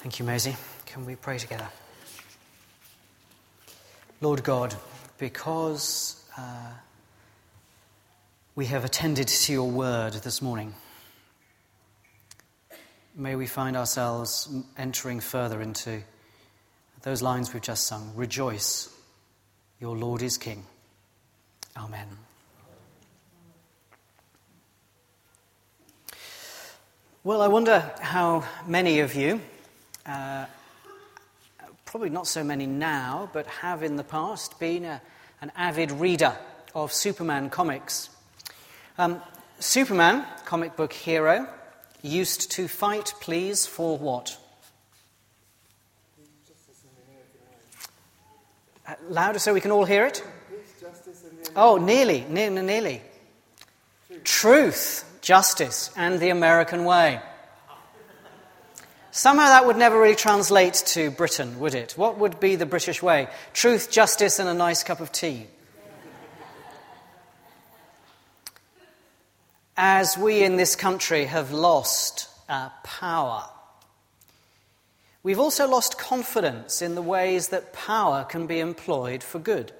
Thank 0.00 0.18
you, 0.18 0.24
Maisie. 0.24 0.56
Can 0.86 1.04
we 1.04 1.14
pray 1.14 1.36
together? 1.36 1.68
Lord 4.22 4.42
God, 4.42 4.74
because 5.18 6.24
uh, 6.38 6.72
we 8.54 8.64
have 8.64 8.86
attended 8.86 9.28
to 9.28 9.52
your 9.52 9.70
word 9.70 10.14
this 10.14 10.40
morning, 10.40 10.72
may 13.14 13.36
we 13.36 13.46
find 13.46 13.76
ourselves 13.76 14.48
entering 14.78 15.20
further 15.20 15.60
into 15.60 16.00
those 17.02 17.20
lines 17.20 17.52
we've 17.52 17.62
just 17.62 17.86
sung 17.86 18.10
Rejoice, 18.16 18.88
your 19.82 19.94
Lord 19.98 20.22
is 20.22 20.38
King. 20.38 20.64
Amen. 21.76 22.08
Well, 27.22 27.42
I 27.42 27.48
wonder 27.48 27.92
how 28.00 28.44
many 28.66 29.00
of 29.00 29.14
you 29.14 29.42
uh, 30.10 30.46
probably 31.84 32.10
not 32.10 32.26
so 32.26 32.42
many 32.42 32.66
now, 32.66 33.30
but 33.32 33.46
have 33.46 33.82
in 33.82 33.96
the 33.96 34.04
past 34.04 34.58
been 34.58 34.84
a, 34.84 35.00
an 35.40 35.52
avid 35.56 35.92
reader 35.92 36.36
of 36.74 36.92
Superman 36.92 37.50
comics. 37.50 38.10
Um, 38.98 39.22
Superman, 39.60 40.24
comic 40.44 40.76
book 40.76 40.92
hero, 40.92 41.46
used 42.02 42.50
to 42.52 42.66
fight, 42.66 43.14
please, 43.20 43.66
for 43.66 43.96
what? 43.98 44.36
Uh, 48.86 48.94
louder 49.08 49.38
so 49.38 49.54
we 49.54 49.60
can 49.60 49.70
all 49.70 49.84
hear 49.84 50.06
it? 50.06 50.24
Oh, 51.54 51.76
nearly, 51.76 52.24
nearly, 52.28 52.62
nearly. 52.62 53.02
Truth, 54.24 55.04
justice, 55.20 55.90
and 55.96 56.18
the 56.18 56.30
American 56.30 56.84
way. 56.84 57.20
Somehow 59.12 59.46
that 59.46 59.66
would 59.66 59.76
never 59.76 59.98
really 59.98 60.14
translate 60.14 60.74
to 60.86 61.10
Britain, 61.10 61.58
would 61.58 61.74
it? 61.74 61.92
What 61.96 62.18
would 62.18 62.38
be 62.38 62.54
the 62.54 62.66
British 62.66 63.02
way? 63.02 63.28
Truth, 63.52 63.90
justice, 63.90 64.38
and 64.38 64.48
a 64.48 64.54
nice 64.54 64.84
cup 64.84 65.00
of 65.00 65.10
tea. 65.10 65.48
As 69.76 70.16
we 70.16 70.44
in 70.44 70.56
this 70.56 70.76
country 70.76 71.24
have 71.24 71.50
lost 71.50 72.28
uh, 72.48 72.68
power, 72.84 73.44
we've 75.24 75.40
also 75.40 75.66
lost 75.66 75.98
confidence 75.98 76.80
in 76.80 76.94
the 76.94 77.02
ways 77.02 77.48
that 77.48 77.72
power 77.72 78.24
can 78.24 78.46
be 78.46 78.60
employed 78.60 79.24
for 79.24 79.40
good. 79.40 79.72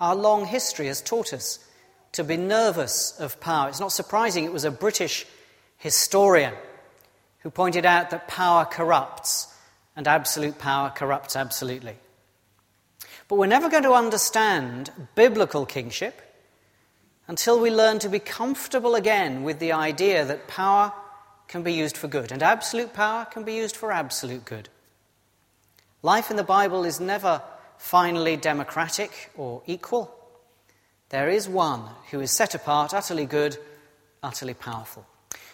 Our 0.00 0.16
long 0.16 0.44
history 0.46 0.86
has 0.86 1.00
taught 1.00 1.32
us 1.32 1.60
to 2.12 2.24
be 2.24 2.36
nervous 2.36 3.16
of 3.20 3.38
power. 3.40 3.68
It's 3.68 3.78
not 3.78 3.92
surprising 3.92 4.44
it 4.44 4.52
was 4.52 4.64
a 4.64 4.70
British 4.72 5.24
historian 5.76 6.54
who 7.48 7.52
pointed 7.52 7.86
out 7.86 8.10
that 8.10 8.28
power 8.28 8.66
corrupts 8.66 9.46
and 9.96 10.06
absolute 10.06 10.58
power 10.58 10.90
corrupts 10.90 11.34
absolutely. 11.34 11.96
But 13.26 13.36
we're 13.36 13.46
never 13.46 13.70
going 13.70 13.84
to 13.84 13.94
understand 13.94 14.92
biblical 15.14 15.64
kingship 15.64 16.20
until 17.26 17.58
we 17.58 17.70
learn 17.70 18.00
to 18.00 18.10
be 18.10 18.18
comfortable 18.18 18.94
again 18.94 19.44
with 19.44 19.60
the 19.60 19.72
idea 19.72 20.26
that 20.26 20.46
power 20.46 20.92
can 21.46 21.62
be 21.62 21.72
used 21.72 21.96
for 21.96 22.06
good 22.06 22.32
and 22.32 22.42
absolute 22.42 22.92
power 22.92 23.24
can 23.24 23.44
be 23.44 23.54
used 23.54 23.76
for 23.76 23.92
absolute 23.92 24.44
good. 24.44 24.68
Life 26.02 26.30
in 26.30 26.36
the 26.36 26.44
Bible 26.44 26.84
is 26.84 27.00
never 27.00 27.40
finally 27.78 28.36
democratic 28.36 29.30
or 29.38 29.62
equal. 29.64 30.14
There 31.08 31.30
is 31.30 31.48
one 31.48 31.88
who 32.10 32.20
is 32.20 32.30
set 32.30 32.54
apart, 32.54 32.92
utterly 32.92 33.24
good, 33.24 33.56
utterly 34.22 34.52
powerful. 34.52 35.06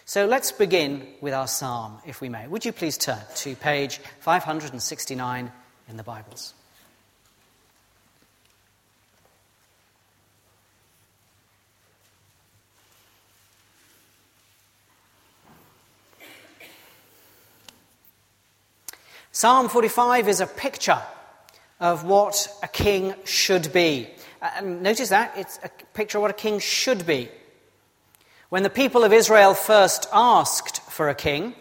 So 0.07 0.27
let's 0.27 0.51
begin 0.51 1.07
with 1.19 1.33
our 1.33 1.47
psalm, 1.47 1.97
if 2.05 2.21
we 2.21 2.29
may. 2.29 2.47
Would 2.47 2.63
you 2.63 2.71
please 2.71 2.95
turn 2.95 3.17
to 3.37 3.55
page 3.55 3.97
569 4.19 5.51
in 5.89 5.97
the 5.97 6.03
Bibles? 6.03 6.53
Psalm 19.31 19.69
45 19.69 20.29
is 20.29 20.39
a 20.39 20.45
picture 20.45 21.01
of 21.79 22.03
what 22.03 22.47
a 22.61 22.67
king 22.67 23.15
should 23.23 23.73
be. 23.73 24.07
And 24.39 24.83
notice 24.83 25.09
that 25.09 25.33
it's 25.35 25.59
a 25.63 25.69
picture 25.95 26.19
of 26.19 26.21
what 26.21 26.29
a 26.29 26.35
king 26.35 26.59
should 26.59 27.07
be. 27.07 27.31
When 28.49 28.63
the 28.63 28.69
people 28.69 29.03
of 29.03 29.13
Israel 29.13 29.53
first 29.53 30.07
asked 30.13 30.81
for 30.81 31.09
a 31.09 31.15
king 31.15 31.55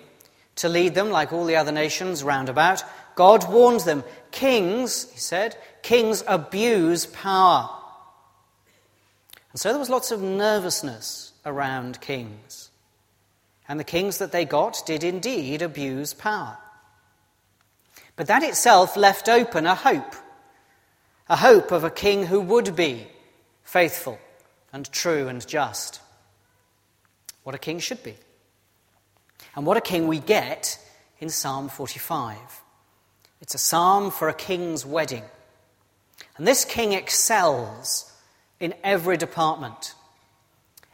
to 0.57 0.69
lead 0.69 0.95
them, 0.95 1.11
like 1.11 1.33
all 1.33 1.45
the 1.45 1.57
other 1.57 1.73
nations 1.73 2.23
round 2.23 2.49
about, 2.49 2.85
God 3.15 3.51
warned 3.51 3.81
them 3.81 4.05
Kings, 4.31 5.11
he 5.13 5.19
said, 5.19 5.57
kings 5.83 6.25
abuse 6.27 7.07
power. 7.07 7.71
And 9.53 9.61
so 9.61 9.69
there 9.69 9.79
was 9.79 9.91
lots 9.91 10.11
of 10.11 10.21
nervousness 10.21 11.33
around 11.47 12.01
kings. 12.01 12.71
And 13.69 13.79
the 13.79 13.85
kings 13.85 14.19
that 14.19 14.33
they 14.33 14.45
got 14.45 14.83
did 14.85 15.05
indeed 15.05 15.63
abuse 15.63 16.13
power. 16.13 16.59
But 18.17 18.27
that 18.27 18.43
itself 18.43 18.97
left 18.97 19.29
open 19.29 19.67
a 19.67 19.75
hope 19.75 20.15
a 21.29 21.37
hope 21.37 21.73
of 21.73 21.85
a 21.85 21.91
king 21.91 22.27
who 22.27 22.41
would 22.41 22.77
be 22.77 23.07
faithful 23.63 24.19
and 24.73 24.91
true 24.93 25.27
and 25.29 25.47
just 25.47 26.01
what 27.45 27.55
a 27.55 27.59
king 27.59 27.79
should 27.79 28.03
be. 28.03 28.15
And 29.55 29.65
what 29.65 29.77
a 29.77 29.81
king 29.81 30.09
we 30.09 30.19
get 30.19 30.79
in 31.21 31.29
Psalm 31.29 31.69
45. 31.69 32.37
It's 33.41 33.55
a 33.55 33.59
psalm 33.59 34.11
for 34.11 34.29
a 34.29 34.35
king's 34.35 34.85
wedding. 34.85 35.23
And 36.37 36.47
this 36.47 36.65
king 36.65 36.93
excels 36.93 38.11
in 38.59 38.75
every 38.83 39.17
department. 39.17 39.95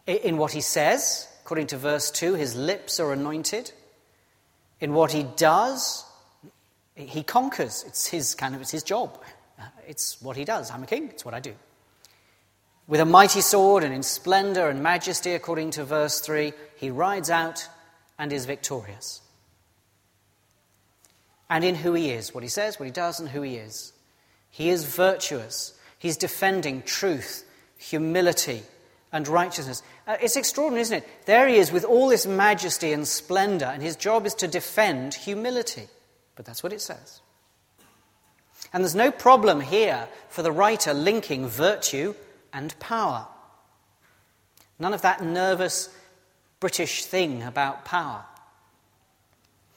In 0.06 0.37
what 0.37 0.53
he 0.53 0.61
says, 0.61 1.28
according 1.43 1.69
to 1.69 1.78
verse 1.78 2.11
2, 2.11 2.34
his 2.34 2.56
lips 2.56 3.00
are 3.00 3.12
anointed. 3.12 3.72
In 4.81 4.93
what 4.93 5.12
he 5.12 5.22
does, 5.37 6.05
he 6.97 7.22
conquers. 7.22 7.84
It's 7.87 8.06
his 8.06 8.34
kind 8.34 8.55
of 8.55 8.61
it's 8.61 8.72
his 8.72 8.82
job. 8.82 9.19
Uh, 9.59 9.65
it's 9.87 10.21
what 10.21 10.37
he 10.37 10.44
does. 10.44 10.71
I'm 10.71 10.82
a 10.82 10.87
king, 10.87 11.09
it's 11.09 11.25
what 11.25 11.34
I 11.34 11.41
do 11.41 11.55
with 12.91 13.01
a 13.01 13.05
mighty 13.05 13.41
sword 13.41 13.84
and 13.84 13.95
in 13.95 14.03
splendor 14.03 14.69
and 14.69 14.83
majesty, 14.83 15.33
according 15.33 15.71
to 15.71 15.84
verse 15.84 16.21
3, 16.21 16.53
he 16.75 16.91
rides 16.91 17.31
out 17.31 17.69
and 18.19 18.33
is 18.33 18.47
victorious. 18.47 19.21
And 21.49 21.62
in 21.62 21.77
who 21.77 21.95
he 21.95 22.11
is, 22.11 22.34
what 22.34 22.43
he 22.43 22.49
says, 22.49 22.81
what 22.81 22.87
he 22.87 22.91
does, 22.91 23.21
and 23.21 23.29
who 23.29 23.43
he 23.43 23.55
is. 23.55 23.93
He 24.50 24.71
is 24.71 24.84
virtuous. 24.84 25.73
He's 26.00 26.17
defending 26.17 26.83
truth, 26.83 27.49
humility, 27.79 28.65
and 29.12 29.29
righteousness. 29.29 29.84
Uh, 30.09 30.17
it's 30.21 30.37
extraordinary, 30.37 30.83
isn't 30.83 30.99
it? 30.99 31.27
There 31.27 31.47
he 31.47 31.56
is 31.56 31.71
with 31.71 31.84
all 31.84 32.09
this 32.09 32.27
majesty 32.27 32.93
and 32.93 33.06
splendor, 33.06 33.67
and 33.67 33.84
his 33.84 33.95
job 33.95 34.27
is 34.27 34.34
to 34.37 34.49
defend 34.49 35.15
humility. 35.15 35.87
But 36.34 36.45
that's 36.45 36.65
what 36.65 36.73
it 36.73 36.81
says. 36.81 37.21
And 38.73 38.83
there's 38.83 38.97
no 38.97 39.12
problem 39.12 39.61
here 39.61 40.09
for 40.29 40.43
the 40.43 40.53
writer 40.53 40.93
linking 40.93 41.47
virtue 41.47 42.17
and 42.53 42.78
power. 42.78 43.27
None 44.78 44.94
of 44.94 45.03
that 45.03 45.22
nervous 45.22 45.88
British 46.59 47.05
thing 47.05 47.43
about 47.43 47.84
power. 47.84 48.25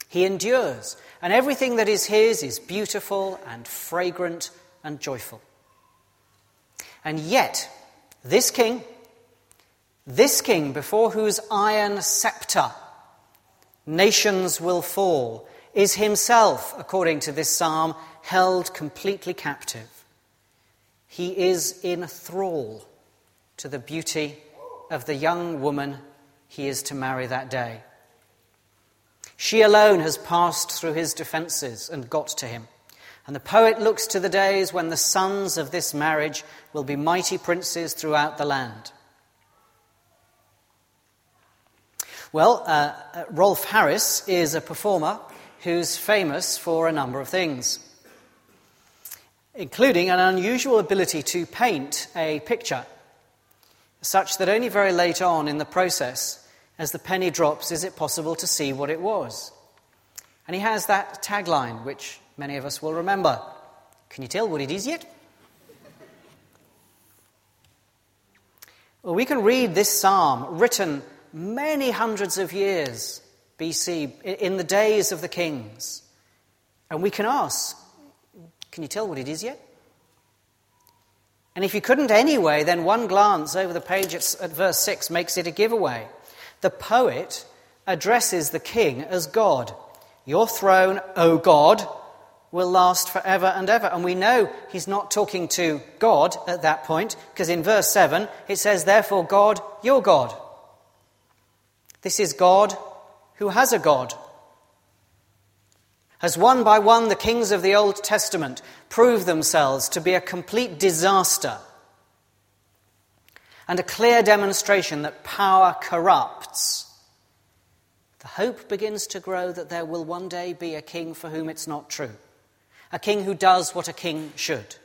He 0.10 0.26
endures, 0.26 0.96
and 1.22 1.34
everything 1.34 1.78
that 1.78 1.90
is 1.90 2.06
his 2.06 2.44
is 2.44 2.60
beautiful 2.60 3.40
and 3.48 3.68
fragrant 3.68 4.52
and 4.84 5.00
joyful. 5.00 5.42
And 7.04 7.20
yet, 7.20 7.70
this 8.24 8.52
king, 8.52 8.84
this 10.06 10.42
king 10.42 10.72
before 10.72 11.10
whose 11.12 11.40
iron 11.50 12.02
scepter 12.02 12.72
nations 13.86 14.62
will 14.62 14.82
fall, 14.82 15.48
is 15.74 15.96
himself, 15.96 16.74
according 16.78 17.20
to 17.22 17.32
this 17.32 17.50
psalm, 17.50 17.96
held 18.22 18.74
completely 18.74 19.34
captive. 19.34 20.03
He 21.14 21.38
is 21.50 21.80
in 21.84 22.08
thrall 22.08 22.84
to 23.58 23.70
the 23.70 23.78
beauty 23.78 24.36
of 24.90 25.06
the 25.06 25.14
young 25.14 25.62
woman 25.62 26.00
he 26.48 26.68
is 26.68 26.82
to 26.84 26.96
marry 26.96 27.28
that 27.28 27.52
day. 27.52 27.82
She 29.38 29.62
alone 29.62 30.00
has 30.00 30.18
passed 30.18 30.72
through 30.72 30.94
his 30.94 31.14
defenses 31.14 31.88
and 31.88 32.10
got 32.10 32.30
to 32.40 32.48
him. 32.48 32.68
And 33.28 33.36
the 33.36 33.40
poet 33.40 33.80
looks 33.80 34.08
to 34.08 34.20
the 34.20 34.28
days 34.28 34.74
when 34.74 34.90
the 34.90 34.98
sons 34.98 35.60
of 35.60 35.70
this 35.70 35.94
marriage 35.94 36.44
will 36.74 36.84
be 36.84 36.96
mighty 36.96 37.38
princes 37.38 37.94
throughout 37.94 38.40
the 38.40 38.46
land. 38.46 38.92
Well, 42.32 42.64
uh, 42.66 42.94
uh 43.14 43.26
Rolf 43.30 43.66
Harris 43.66 44.28
is 44.28 44.56
a 44.56 44.62
performer 44.62 45.20
who's 45.60 45.96
famous 45.96 46.58
for 46.58 46.88
a 46.88 46.92
number 46.92 47.22
of 47.22 47.30
things 47.30 47.78
including 49.56 50.10
an 50.10 50.20
unusual 50.20 50.80
ability 50.80 51.22
to 51.22 51.46
paint 51.46 52.08
a 52.16 52.40
picture, 52.42 52.86
such 54.02 54.38
that 54.38 54.50
only 54.50 54.70
very 54.70 54.92
late 54.92 55.22
on 55.22 55.48
in 55.48 55.58
the 55.58 55.66
process, 55.66 56.46
as 56.78 56.92
the 56.92 57.00
penny 57.00 57.30
drops, 57.30 57.72
is 57.72 57.84
it 57.84 57.96
possible 57.96 58.36
to 58.36 58.48
see 58.48 58.74
what 58.74 58.90
it 58.90 59.00
was. 59.00 59.52
And 60.48 60.56
he 60.56 60.62
has 60.62 60.88
that 60.88 61.24
tagline, 61.24 61.86
which 61.86 62.20
many 62.38 62.58
of 62.58 62.66
us 62.66 62.82
will 62.82 62.94
remember 62.94 63.42
Can 64.10 64.22
you 64.22 64.28
tell 64.28 64.48
what 64.48 64.62
it 64.62 64.70
is 64.70 64.86
yet? 64.86 65.06
Well, 69.02 69.16
we 69.16 69.26
can 69.26 69.44
read 69.44 69.76
this 69.76 69.90
psalm 69.90 70.60
written 70.60 71.02
many 71.34 71.92
hundreds 71.92 72.38
of 72.38 72.54
years 72.54 73.22
BC, 73.60 74.22
in 74.24 74.58
the 74.58 74.64
days 74.64 75.12
of 75.12 75.22
the 75.22 75.28
kings, 75.28 76.04
and 76.90 77.02
we 77.02 77.10
can 77.10 77.26
ask, 77.26 77.78
Can 78.74 78.82
you 78.82 78.90
tell 78.90 79.08
what 79.08 79.20
it 79.20 79.28
is 79.28 79.44
yet? 79.44 79.64
And 81.56 81.64
if 81.64 81.76
you 81.76 81.82
couldn't 81.82 82.10
anyway, 82.10 82.64
then 82.64 82.84
one 82.84 83.06
glance 83.06 83.56
over 83.56 83.72
the 83.72 83.80
page 83.80 84.16
at, 84.16 84.36
at 84.42 84.50
verse 84.50 84.80
6 84.80 85.12
makes 85.12 85.38
it 85.38 85.46
a 85.46 85.52
giveaway. 85.52 86.08
The 86.62 86.72
poet 86.72 87.46
addresses 87.86 88.50
the 88.50 88.60
king 88.60 89.04
as 89.04 89.28
God. 89.28 89.72
Your 90.26 90.48
throne, 90.48 91.02
O 91.16 91.38
God, 91.38 91.88
will 92.52 92.68
last 92.68 93.12
forever 93.12 93.46
and 93.46 93.70
ever. 93.70 93.86
And 93.86 94.04
we 94.04 94.16
know 94.16 94.52
he's 94.72 94.88
not 94.88 95.12
talking 95.12 95.48
to 95.50 95.80
God 96.00 96.36
at 96.48 96.64
that 96.64 96.86
point, 96.86 97.16
because 97.32 97.50
in 97.50 97.62
verse 97.62 97.92
7 97.92 98.28
it 98.48 98.56
says, 98.56 98.86
Therefore, 98.86 99.24
God, 99.24 99.60
your 99.84 100.02
God. 100.02 100.34
This 102.02 102.20
is 102.20 102.34
God 102.34 102.74
who 103.36 103.50
has 103.50 103.72
a 103.72 103.78
God. 103.78 104.16
As 106.24 106.38
one 106.38 106.64
by 106.64 106.80
one 106.80 107.10
the 107.10 107.16
kings 107.18 107.52
of 107.52 107.62
the 107.62 107.76
Old 107.76 108.02
Testament 108.02 108.62
prove 108.88 109.26
themselves 109.26 109.90
to 109.90 110.00
be 110.00 110.14
a 110.14 110.22
complete 110.22 110.80
disaster 110.80 111.58
and 113.68 113.78
a 113.78 113.84
clear 113.84 114.24
demonstration 114.24 115.02
that 115.02 115.26
power 115.26 115.76
corrupts, 115.82 116.90
the 118.20 118.30
hope 118.30 118.70
begins 118.70 119.06
to 119.08 119.20
grow 119.20 119.52
that 119.52 119.68
there 119.68 119.84
will 119.84 120.06
one 120.06 120.30
day 120.30 120.54
be 120.54 120.76
a 120.76 120.82
king 120.82 121.14
for 121.14 121.30
whom 121.30 121.50
it's 121.50 121.68
not 121.68 121.90
true 121.90 122.16
a 122.94 123.00
king 123.00 123.24
who 123.24 123.34
does 123.34 123.74
what 123.74 123.88
a 123.88 123.94
king 123.94 124.32
should. 124.36 124.76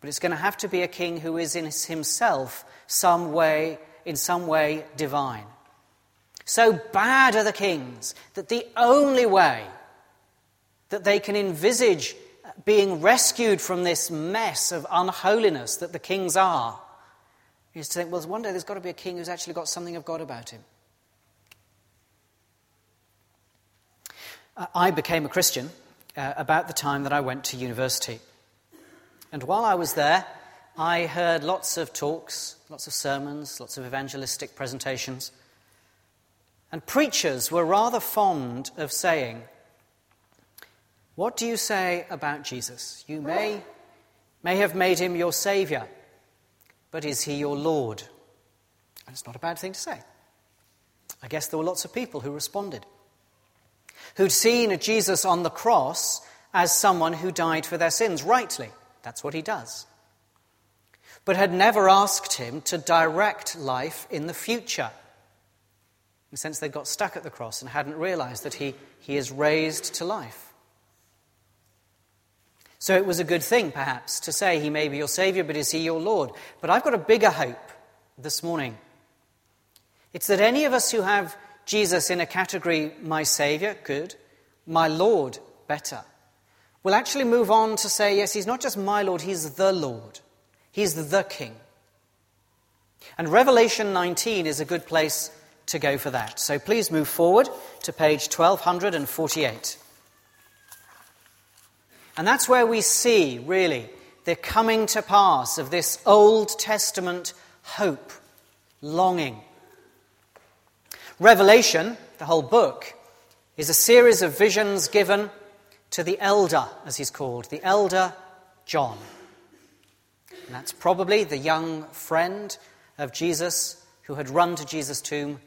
But 0.00 0.08
it's 0.08 0.18
going 0.18 0.30
to 0.30 0.36
have 0.36 0.58
to 0.58 0.68
be 0.68 0.82
a 0.82 0.88
king 0.88 1.18
who 1.18 1.38
is 1.38 1.56
in 1.56 1.64
himself 1.64 2.66
some 2.86 3.32
way, 3.32 3.78
in 4.04 4.14
some 4.14 4.46
way 4.46 4.84
divine. 4.96 5.46
So 6.44 6.78
bad 6.92 7.34
are 7.34 7.44
the 7.44 7.52
kings 7.52 8.14
that 8.34 8.50
the 8.50 8.66
only 8.76 9.24
way 9.24 9.64
that 10.90 11.04
they 11.04 11.18
can 11.18 11.36
envisage 11.36 12.14
being 12.64 13.00
rescued 13.00 13.60
from 13.60 13.84
this 13.84 14.10
mess 14.10 14.72
of 14.72 14.86
unholiness 14.90 15.76
that 15.76 15.92
the 15.92 15.98
kings 15.98 16.36
are 16.36 16.78
is 17.74 17.88
to 17.88 18.00
think, 18.00 18.12
well, 18.12 18.20
one 18.22 18.42
day 18.42 18.50
there's 18.50 18.64
got 18.64 18.74
to 18.74 18.80
be 18.80 18.90
a 18.90 18.94
king 18.94 19.16
who's 19.16 19.28
actually 19.28 19.54
got 19.54 19.68
something 19.68 19.96
of 19.96 20.04
God 20.04 20.20
about 20.20 20.50
him. 20.50 20.60
I 24.74 24.90
became 24.90 25.24
a 25.24 25.28
Christian 25.28 25.70
uh, 26.16 26.34
about 26.36 26.66
the 26.66 26.74
time 26.74 27.04
that 27.04 27.12
I 27.12 27.20
went 27.20 27.44
to 27.44 27.56
university. 27.56 28.18
And 29.32 29.44
while 29.44 29.64
I 29.64 29.74
was 29.74 29.94
there, 29.94 30.26
I 30.76 31.06
heard 31.06 31.44
lots 31.44 31.76
of 31.76 31.92
talks, 31.92 32.56
lots 32.68 32.86
of 32.86 32.92
sermons, 32.92 33.60
lots 33.60 33.78
of 33.78 33.86
evangelistic 33.86 34.56
presentations. 34.56 35.30
And 36.72 36.84
preachers 36.84 37.50
were 37.50 37.64
rather 37.64 38.00
fond 38.00 38.70
of 38.76 38.92
saying, 38.92 39.42
What 41.14 41.36
do 41.36 41.46
you 41.46 41.56
say 41.56 42.06
about 42.10 42.44
Jesus? 42.44 43.04
You 43.06 43.20
may, 43.20 43.62
may 44.42 44.56
have 44.56 44.74
made 44.74 44.98
him 44.98 45.16
your 45.16 45.32
Saviour, 45.32 45.86
but 46.90 47.04
is 47.04 47.22
he 47.22 47.34
your 47.34 47.56
Lord? 47.56 48.02
And 49.06 49.14
it's 49.14 49.26
not 49.26 49.36
a 49.36 49.40
bad 49.40 49.58
thing 49.58 49.72
to 49.72 49.80
say. 49.80 50.00
I 51.22 51.28
guess 51.28 51.48
there 51.48 51.58
were 51.58 51.64
lots 51.64 51.84
of 51.84 51.92
people 51.92 52.20
who 52.20 52.30
responded 52.30 52.86
who'd 54.16 54.32
seen 54.32 54.76
Jesus 54.78 55.24
on 55.24 55.42
the 55.42 55.50
cross 55.50 56.20
as 56.52 56.74
someone 56.74 57.12
who 57.12 57.30
died 57.30 57.66
for 57.66 57.76
their 57.76 57.90
sins, 57.90 58.22
rightly. 58.22 58.70
That's 59.02 59.22
what 59.22 59.34
he 59.34 59.42
does. 59.42 59.86
But 61.24 61.36
had 61.36 61.52
never 61.52 61.88
asked 61.88 62.34
him 62.34 62.60
to 62.62 62.78
direct 62.78 63.58
life 63.58 64.06
in 64.10 64.26
the 64.26 64.34
future. 64.34 64.90
Sense 66.32 66.60
they 66.60 66.68
got 66.68 66.86
stuck 66.86 67.16
at 67.16 67.22
the 67.22 67.30
cross 67.30 67.60
and 67.60 67.68
hadn't 67.68 67.96
realized 67.96 68.44
that 68.44 68.54
he, 68.54 68.74
he 69.00 69.16
is 69.16 69.32
raised 69.32 69.94
to 69.94 70.04
life. 70.04 70.49
So 72.80 72.96
it 72.96 73.04
was 73.04 73.20
a 73.20 73.24
good 73.24 73.42
thing, 73.42 73.72
perhaps, 73.72 74.20
to 74.20 74.32
say 74.32 74.58
he 74.58 74.70
may 74.70 74.88
be 74.88 74.96
your 74.96 75.06
Savior, 75.06 75.44
but 75.44 75.54
is 75.54 75.70
he 75.70 75.80
your 75.80 76.00
Lord? 76.00 76.30
But 76.62 76.70
I've 76.70 76.82
got 76.82 76.94
a 76.94 76.98
bigger 76.98 77.28
hope 77.28 77.70
this 78.16 78.42
morning. 78.42 78.78
It's 80.14 80.28
that 80.28 80.40
any 80.40 80.64
of 80.64 80.72
us 80.72 80.90
who 80.90 81.02
have 81.02 81.36
Jesus 81.66 82.08
in 82.08 82.20
a 82.20 82.26
category, 82.26 82.92
my 83.02 83.22
Saviour, 83.22 83.76
good, 83.84 84.14
my 84.66 84.88
Lord, 84.88 85.38
better, 85.68 86.00
will 86.82 86.94
actually 86.94 87.24
move 87.24 87.50
on 87.50 87.76
to 87.76 87.88
say, 87.90 88.16
yes, 88.16 88.32
he's 88.32 88.46
not 88.46 88.62
just 88.62 88.78
my 88.78 89.02
Lord, 89.02 89.20
he's 89.20 89.50
the 89.50 89.72
Lord. 89.72 90.20
He's 90.72 91.10
the 91.10 91.22
King. 91.24 91.54
And 93.18 93.28
Revelation 93.28 93.92
19 93.92 94.46
is 94.46 94.60
a 94.60 94.64
good 94.64 94.86
place 94.86 95.30
to 95.66 95.78
go 95.78 95.98
for 95.98 96.10
that. 96.12 96.40
So 96.40 96.58
please 96.58 96.90
move 96.90 97.08
forward 97.08 97.50
to 97.82 97.92
page 97.92 98.34
1248. 98.34 99.76
And 102.16 102.26
that's 102.26 102.48
where 102.48 102.66
we 102.66 102.80
see, 102.80 103.38
really, 103.38 103.88
the 104.24 104.36
coming 104.36 104.86
to 104.86 105.02
pass 105.02 105.58
of 105.58 105.70
this 105.70 106.00
Old 106.04 106.58
Testament 106.58 107.32
hope, 107.62 108.12
longing, 108.82 109.40
Revelation, 111.20 111.98
the 112.16 112.24
whole 112.24 112.40
book, 112.40 112.94
is 113.58 113.68
a 113.68 113.74
series 113.74 114.22
of 114.22 114.38
visions 114.38 114.88
given 114.88 115.28
to 115.90 116.02
the 116.02 116.18
elder, 116.18 116.64
as 116.86 116.96
he's 116.96 117.10
called, 117.10 117.44
the 117.50 117.62
elder 117.62 118.14
John. 118.64 118.96
And 120.46 120.54
that's 120.54 120.72
probably 120.72 121.24
the 121.24 121.36
young 121.36 121.84
friend 121.88 122.56
of 122.96 123.12
Jesus 123.12 123.84
who 124.04 124.14
had 124.14 124.30
run 124.30 124.56
to 124.56 124.64
Jesus' 124.64 125.02
tomb 125.02 125.40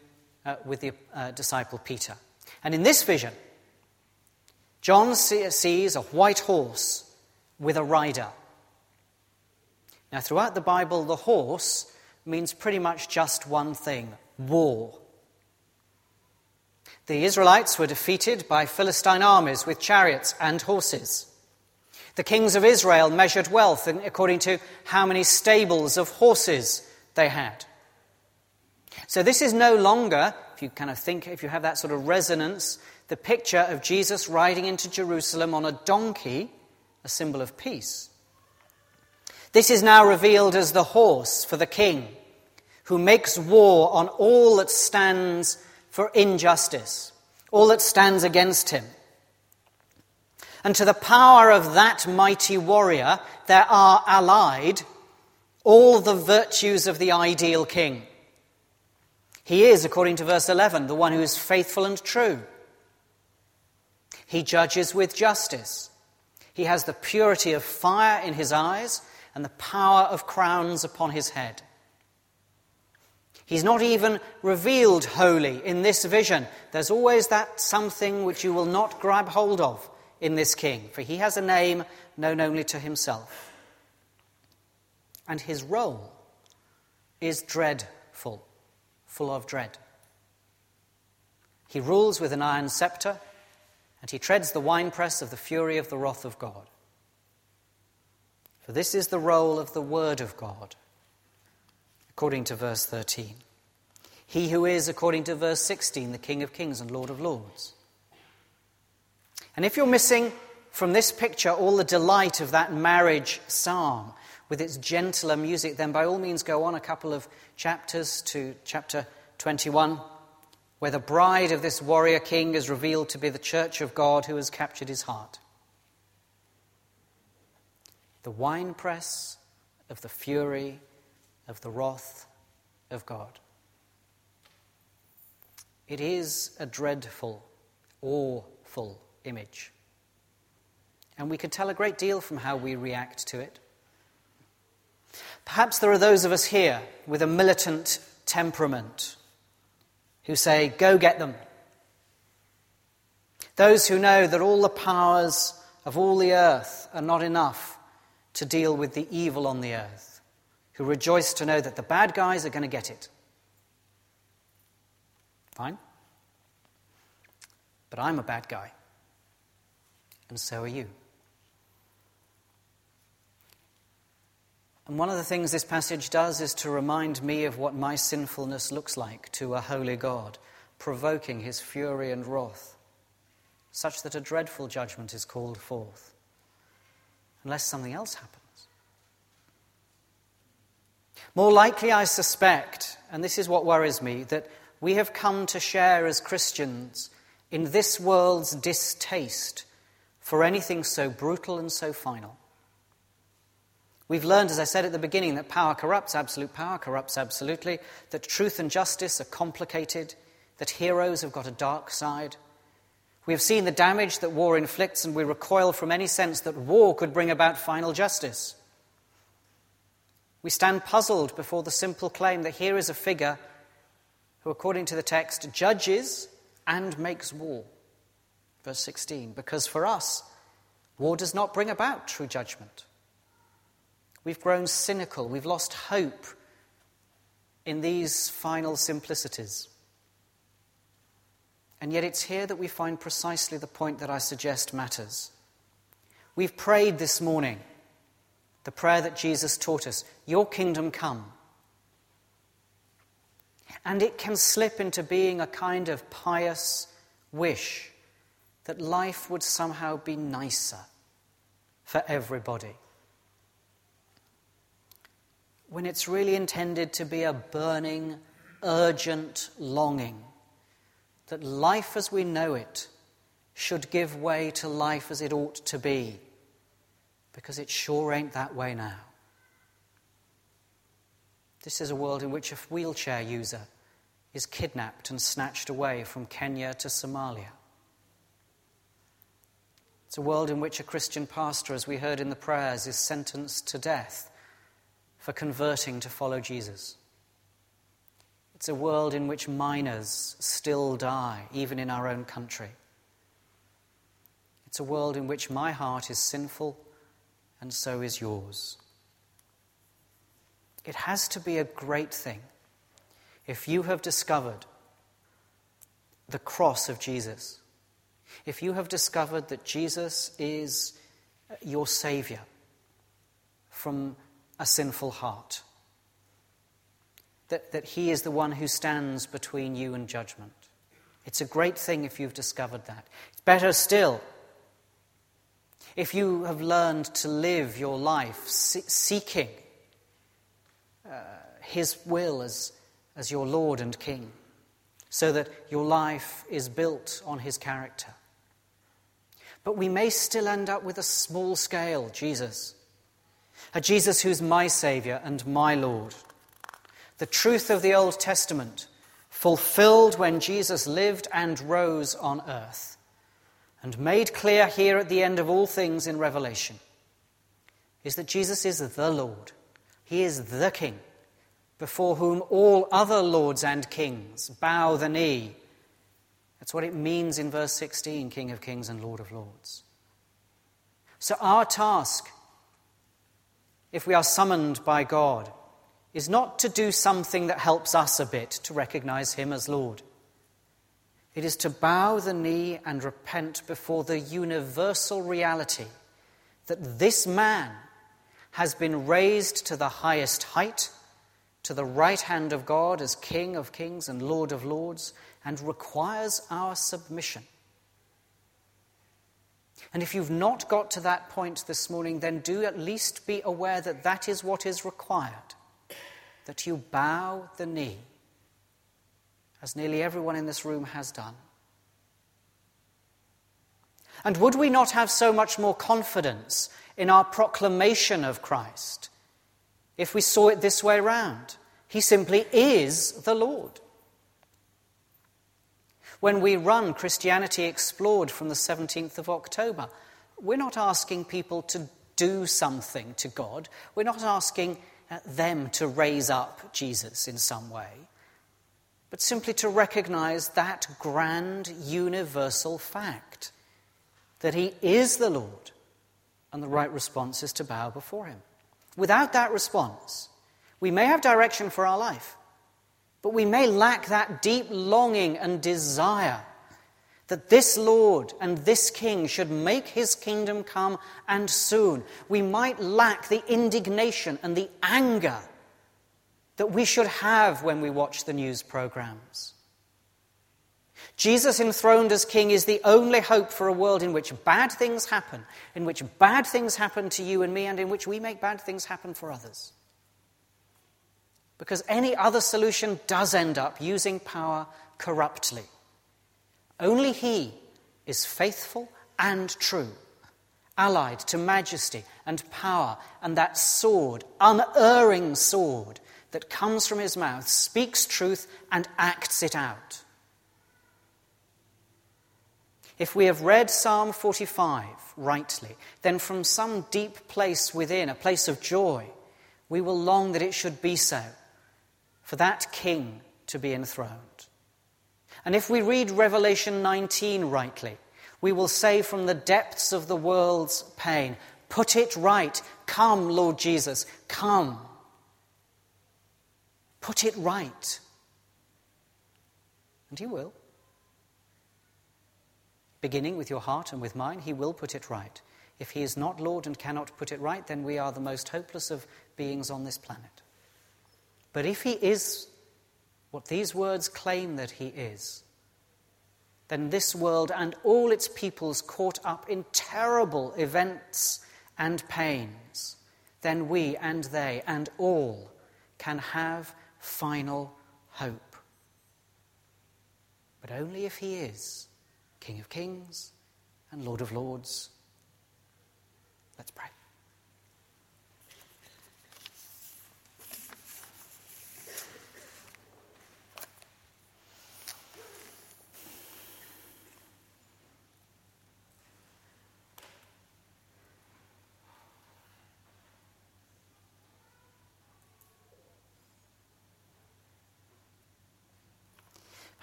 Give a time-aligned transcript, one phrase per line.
[0.46, 2.14] uh, with the uh, disciple Peter.
[2.64, 3.34] And in this vision,
[4.84, 7.10] John sees a white horse
[7.58, 8.28] with a rider.
[10.12, 11.90] Now, throughout the Bible, the horse
[12.26, 15.00] means pretty much just one thing war.
[17.06, 21.28] The Israelites were defeated by Philistine armies with chariots and horses.
[22.16, 26.86] The kings of Israel measured wealth according to how many stables of horses
[27.16, 27.64] they had.
[29.08, 31.94] So this is no longer, if you kind of think, if you have that sort
[31.94, 32.80] of resonance,
[33.14, 36.50] the picture of Jesus riding into Jerusalem on a donkey,
[37.04, 38.10] a symbol of peace.
[39.52, 42.08] This is now revealed as the horse for the king,
[42.86, 47.12] who makes war on all that stands for injustice,
[47.52, 48.84] all that stands against him.
[50.64, 54.82] And to the power of that mighty warrior, there are allied
[55.64, 58.08] all the virtues of the ideal king.
[59.44, 62.42] He is, according to verse 11, the one who is faithful and true.
[64.26, 65.90] He judges with justice.
[66.54, 69.02] He has the purity of fire in his eyes
[69.36, 71.62] and the power of crowns upon his head.
[73.46, 76.48] He's not even revealed wholly in this vision.
[76.72, 79.90] There's always that something which you will not grab hold of
[80.22, 81.84] in this king, for he has a name
[82.16, 83.52] known only to himself.
[85.28, 86.12] And his role
[87.20, 88.46] is dreadful,
[89.06, 89.78] full of dread.
[91.68, 93.20] He rules with an iron scepter,
[94.04, 96.68] and he treads the winepress of the fury of the wrath of God.
[98.60, 100.76] For this is the role of the Word of God
[102.10, 103.36] according to verse 13.
[104.28, 107.74] He who is, according to verse 16, the King of kings and Lord of lords.
[109.56, 110.34] And if you're missing
[110.70, 114.12] from this picture all the delight of that marriage psalm
[114.50, 118.54] with its gentler music, then by all means go on a couple of chapters to
[118.66, 119.08] chapter
[119.38, 119.98] 21,
[120.84, 124.26] where the bride of this warrior king is revealed to be the church of God
[124.26, 125.40] who has captured his heart.
[128.24, 129.38] The winepress
[129.90, 130.82] of the fury
[131.48, 132.26] of the wrath
[132.92, 133.40] of God.
[135.88, 137.46] It is a dreadful,
[138.02, 139.72] awful image.
[141.18, 143.58] And we can tell a great deal from how we react to it.
[145.46, 149.16] Perhaps there are those of us here with a militant temperament
[150.26, 151.36] who say, Go get them.
[153.56, 155.54] Those who know that all the powers
[155.86, 157.78] of all the earth are not enough
[158.34, 160.22] to deal with the evil on the earth,
[160.74, 163.10] who rejoice to know that the bad guys are going to get it.
[165.52, 165.78] Fine.
[167.92, 168.72] But I'm a bad guy.
[170.30, 170.88] And so are you.
[174.88, 177.96] And one of the things this passage does is to remind me of what my
[177.96, 180.38] sinfulness looks like to a holy God,
[180.78, 182.76] provoking his fury and wrath,
[183.72, 186.14] such that a dreadful judgment is called forth,
[187.44, 188.40] unless something else happens.
[191.34, 194.50] More likely, I suspect, and this is what worries me, that
[194.82, 197.10] we have come to share as Christians
[197.50, 199.64] in this world's distaste
[200.20, 202.38] for anything so brutal and so final.
[204.14, 207.80] We've learned, as I said at the beginning, that power corrupts, absolute power corrupts absolutely,
[208.12, 210.14] that truth and justice are complicated,
[210.60, 212.36] that heroes have got a dark side.
[213.26, 216.56] We have seen the damage that war inflicts, and we recoil from any sense that
[216.56, 218.54] war could bring about final justice.
[220.44, 223.40] We stand puzzled before the simple claim that here is a figure
[224.42, 226.28] who, according to the text, judges
[226.68, 227.64] and makes war.
[228.64, 230.22] Verse 16, because for us,
[231.00, 232.86] war does not bring about true judgment.
[234.24, 236.26] We've grown cynical, we've lost hope
[237.66, 239.68] in these final simplicities.
[241.82, 245.32] And yet it's here that we find precisely the point that I suggest matters.
[246.36, 247.60] We've prayed this morning
[248.64, 251.26] the prayer that Jesus taught us Your kingdom come.
[253.84, 256.88] And it can slip into being a kind of pious
[257.34, 257.92] wish
[258.64, 260.80] that life would somehow be nicer
[261.84, 262.76] for everybody.
[265.74, 268.20] When it's really intended to be a burning,
[268.62, 270.24] urgent longing
[271.30, 272.88] that life as we know it
[273.56, 276.20] should give way to life as it ought to be,
[277.34, 279.00] because it sure ain't that way now.
[281.64, 283.62] This is a world in which a wheelchair user
[284.32, 287.50] is kidnapped and snatched away from Kenya to Somalia.
[290.06, 292.96] It's a world in which a Christian pastor, as we heard in the prayers, is
[292.96, 294.30] sentenced to death
[295.24, 296.98] for converting to follow Jesus.
[298.56, 302.72] It's a world in which minors still die, even in our own country.
[304.68, 306.78] It's a world in which my heart is sinful
[307.62, 308.78] and so is yours.
[310.84, 312.42] It has to be a great thing
[313.48, 314.66] if you have discovered
[316.28, 317.62] the cross of Jesus,
[318.46, 321.00] if you have discovered that Jesus is
[321.62, 322.42] your Savior
[323.70, 324.18] from
[324.60, 325.62] a sinful heart,
[327.50, 330.54] that, that He is the one who stands between you and judgment.
[331.26, 333.08] It's a great thing if you've discovered that.
[333.32, 334.22] It's better still
[335.96, 339.50] if you have learned to live your life seeking
[341.10, 341.20] uh,
[341.62, 342.72] His will as
[343.16, 344.32] as your Lord and King,
[345.10, 348.14] so that your life is built on his character.
[349.64, 352.76] But we may still end up with a small scale Jesus,
[353.74, 356.16] a Jesus who's my Saviour and my Lord.
[357.18, 358.88] The truth of the Old Testament
[359.30, 362.98] fulfilled when Jesus lived and rose on earth,
[363.82, 366.78] and made clear here at the end of all things in Revelation,
[368.04, 369.52] is that Jesus is the Lord,
[370.04, 371.00] He is the King
[371.84, 375.54] before whom all other lords and kings bow the knee.
[376.58, 379.84] That's what it means in verse 16 King of kings and Lord of lords.
[381.20, 382.30] So, our task,
[383.94, 385.50] if we are summoned by God,
[386.14, 390.02] is not to do something that helps us a bit to recognize Him as Lord.
[391.34, 395.86] It is to bow the knee and repent before the universal reality
[396.68, 397.72] that this man
[398.52, 400.90] has been raised to the highest height
[401.64, 405.14] to the right hand of God as King of kings and Lord of lords
[405.46, 407.44] and requires our submission.
[409.94, 413.42] And if you've not got to that point this morning, then do at least be
[413.44, 415.56] aware that that is what is required
[416.46, 417.98] that you bow the knee,
[419.62, 421.36] as nearly everyone in this room has done.
[424.26, 429.10] And would we not have so much more confidence in our proclamation of Christ
[429.98, 431.58] if we saw it this way round?
[431.88, 433.80] He simply is the Lord.
[436.24, 439.90] When we run Christianity Explored from the 17th of October,
[440.40, 443.68] we're not asking people to do something to God.
[443.94, 444.78] We're not asking
[445.12, 447.90] uh, them to raise up Jesus in some way,
[449.10, 453.52] but simply to recognize that grand universal fact
[454.40, 455.72] that He is the Lord,
[456.54, 458.42] and the right response is to bow before Him.
[458.96, 460.30] Without that response,
[460.80, 462.38] we may have direction for our life,
[463.24, 466.42] but we may lack that deep longing and desire
[467.30, 472.04] that this Lord and this King should make his kingdom come and soon.
[472.28, 475.40] We might lack the indignation and the anger
[476.58, 479.54] that we should have when we watch the news programs.
[481.16, 485.06] Jesus enthroned as king is the only hope for a world in which bad things
[485.06, 488.42] happen, in which bad things happen to you and me, and in which we make
[488.42, 489.74] bad things happen for others.
[491.58, 494.68] Because any other solution does end up using power
[494.98, 495.64] corruptly.
[496.80, 497.54] Only He
[498.06, 499.92] is faithful and true,
[500.78, 506.00] allied to majesty and power, and that sword, unerring sword,
[506.32, 510.02] that comes from His mouth, speaks truth and acts it out.
[513.00, 514.86] If we have read Psalm 45
[515.18, 519.06] rightly, then from some deep place within, a place of joy,
[519.70, 521.22] we will long that it should be so,
[522.24, 524.48] for that King to be enthroned.
[525.46, 527.98] And if we read Revelation 19 rightly,
[528.42, 531.38] we will say from the depths of the world's pain,
[531.70, 532.62] Put it right.
[532.86, 534.80] Come, Lord Jesus, come.
[537.02, 538.00] Put it right.
[540.10, 540.54] And He will
[543.04, 545.42] beginning with your heart and with mine, He will put it right.
[545.78, 548.50] If He is not Lord and cannot put it right, then we are the most
[548.50, 549.06] hopeless of
[549.36, 550.43] beings on this planet.
[551.54, 552.48] But if He is
[553.32, 555.44] what these words claim that He is,
[556.68, 561.46] then this world and all its peoples caught up in terrible events
[561.78, 562.98] and pains,
[563.42, 565.52] then we and they and all
[565.98, 567.78] can have final
[568.10, 568.56] hope.
[570.62, 571.88] But only if He is
[572.40, 573.32] King of Kings
[573.92, 574.90] and Lord of Lords.
[576.58, 576.88] Let's pray.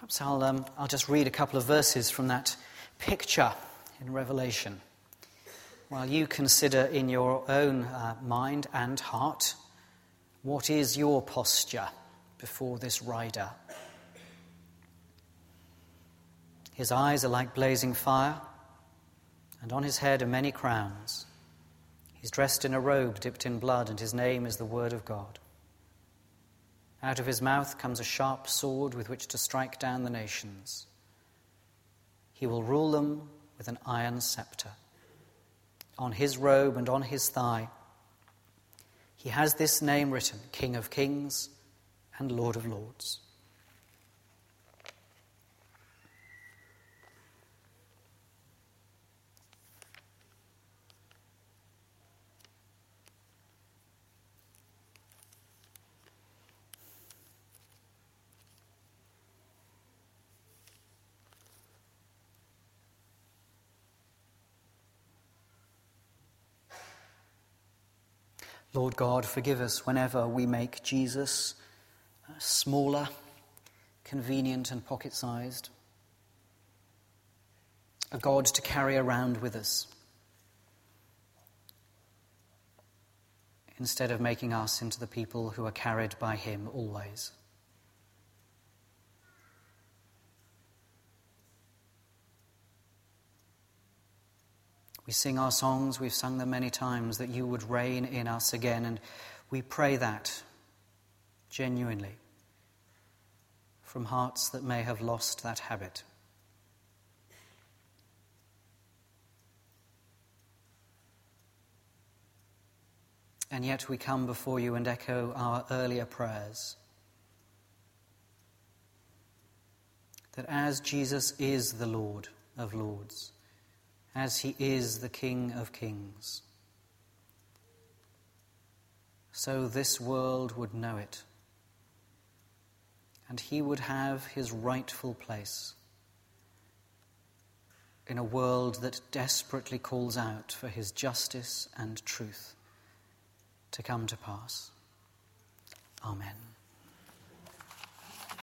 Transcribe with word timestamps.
Perhaps 0.01 0.23
I'll, 0.23 0.43
um, 0.43 0.65
I'll 0.79 0.87
just 0.87 1.11
read 1.11 1.27
a 1.27 1.31
couple 1.31 1.59
of 1.59 1.67
verses 1.67 2.09
from 2.09 2.29
that 2.29 2.57
picture 2.99 3.53
in 4.01 4.15
Revelation 4.15 4.81
while 5.91 6.07
you 6.07 6.27
consider 6.27 6.87
in 6.87 7.11
your 7.11 7.45
own 7.51 7.85
uh, 7.85 8.15
mind 8.23 8.67
and 8.73 8.99
heart 8.99 9.55
what 10.43 10.71
is 10.71 10.97
your 10.97 11.21
posture 11.21 11.87
before 12.39 12.79
this 12.79 13.03
rider. 13.03 13.51
His 16.73 16.91
eyes 16.91 17.23
are 17.23 17.29
like 17.29 17.55
blazing 17.55 17.93
fire, 17.93 18.41
and 19.61 19.71
on 19.71 19.83
his 19.83 19.99
head 19.99 20.23
are 20.23 20.27
many 20.27 20.51
crowns. 20.51 21.27
He's 22.23 22.31
dressed 22.31 22.65
in 22.65 22.73
a 22.73 22.81
robe 22.81 23.21
dipped 23.21 23.45
in 23.45 23.59
blood, 23.59 23.91
and 23.91 24.01
his 24.01 24.15
name 24.15 24.47
is 24.47 24.57
the 24.57 24.65
Word 24.65 24.95
of 24.95 25.05
God. 25.05 25.40
Out 27.03 27.19
of 27.19 27.27
his 27.27 27.41
mouth 27.41 27.79
comes 27.79 27.99
a 27.99 28.05
sharp 28.05 28.49
sword 28.49 28.95
with 28.95 29.09
which 29.09 29.27
to 29.29 29.39
strike 29.39 29.79
down 29.79 30.05
the 30.05 30.11
nations. 30.11 30.87
He 32.33 32.47
will 32.47 32.63
rule 32.63 32.91
them 32.91 33.31
with 33.57 33.69
an 33.69 33.79
iron 33.87 34.21
scepter. 34.21 34.71
On 35.99 36.13
his 36.13 36.37
robe 36.37 36.77
and 36.77 36.89
on 36.89 37.03
his 37.03 37.29
thigh, 37.29 37.69
he 39.17 39.29
has 39.29 39.55
this 39.55 39.83
name 39.83 40.11
written 40.11 40.41
King 40.53 40.77
of 40.77 40.91
Kings 40.91 41.51
and 42.19 42.33
Lord 42.33 42.57
of 42.57 42.67
Lords. 42.67 43.21
Lord 68.73 68.95
God, 68.95 69.27
forgive 69.27 69.61
us 69.61 69.85
whenever 69.85 70.29
we 70.29 70.47
make 70.47 70.83
Jesus 70.85 71.55
uh, 72.29 72.33
smaller, 72.39 73.09
convenient, 74.05 74.71
and 74.71 74.85
pocket 74.85 75.13
sized. 75.13 75.71
A 78.13 78.19
God 78.19 78.45
to 78.47 78.63
carry 78.63 78.97
around 78.97 79.39
with 79.39 79.57
us. 79.57 79.89
Instead 83.79 84.13
of 84.13 84.21
making 84.21 84.53
us 84.53 84.83
into 84.83 85.01
the 85.01 85.07
people 85.07 85.51
who 85.51 85.67
are 85.67 85.73
carried 85.73 86.15
by 86.21 86.37
Him 86.37 86.69
always. 86.73 87.33
We 95.11 95.15
sing 95.15 95.41
our 95.41 95.51
songs, 95.51 95.99
we've 95.99 96.13
sung 96.13 96.39
them 96.39 96.51
many 96.51 96.71
times, 96.71 97.19
that 97.19 97.31
you 97.31 97.45
would 97.45 97.69
reign 97.69 98.05
in 98.05 98.29
us 98.29 98.53
again. 98.53 98.85
And 98.85 99.01
we 99.51 99.61
pray 99.61 99.97
that 99.97 100.41
genuinely 101.51 102.15
from 103.83 104.05
hearts 104.05 104.51
that 104.51 104.63
may 104.63 104.83
have 104.83 105.01
lost 105.01 105.43
that 105.43 105.59
habit. 105.59 106.05
And 113.51 113.65
yet 113.65 113.89
we 113.89 113.97
come 113.97 114.27
before 114.27 114.61
you 114.61 114.77
and 114.77 114.87
echo 114.87 115.33
our 115.35 115.65
earlier 115.73 116.05
prayers. 116.05 116.77
That 120.37 120.47
as 120.49 120.79
Jesus 120.79 121.35
is 121.41 121.73
the 121.73 121.87
Lord 121.87 122.29
of 122.57 122.75
Lords, 122.75 123.33
as 124.15 124.39
he 124.39 124.57
is 124.59 124.99
the 124.99 125.09
King 125.09 125.53
of 125.53 125.73
Kings, 125.73 126.43
so 129.33 129.67
this 129.67 130.01
world 130.01 130.57
would 130.57 130.75
know 130.75 130.97
it, 130.97 131.23
and 133.29 133.39
he 133.39 133.63
would 133.63 133.81
have 133.81 134.27
his 134.27 134.53
rightful 134.53 135.15
place 135.15 135.75
in 138.07 138.19
a 138.19 138.25
world 138.25 138.83
that 138.83 139.01
desperately 139.13 139.79
calls 139.79 140.17
out 140.17 140.51
for 140.51 140.67
his 140.67 140.91
justice 140.91 141.69
and 141.77 142.05
truth 142.05 142.55
to 143.71 143.83
come 143.85 144.07
to 144.09 144.17
pass. 144.17 144.73
Amen. 146.05 146.35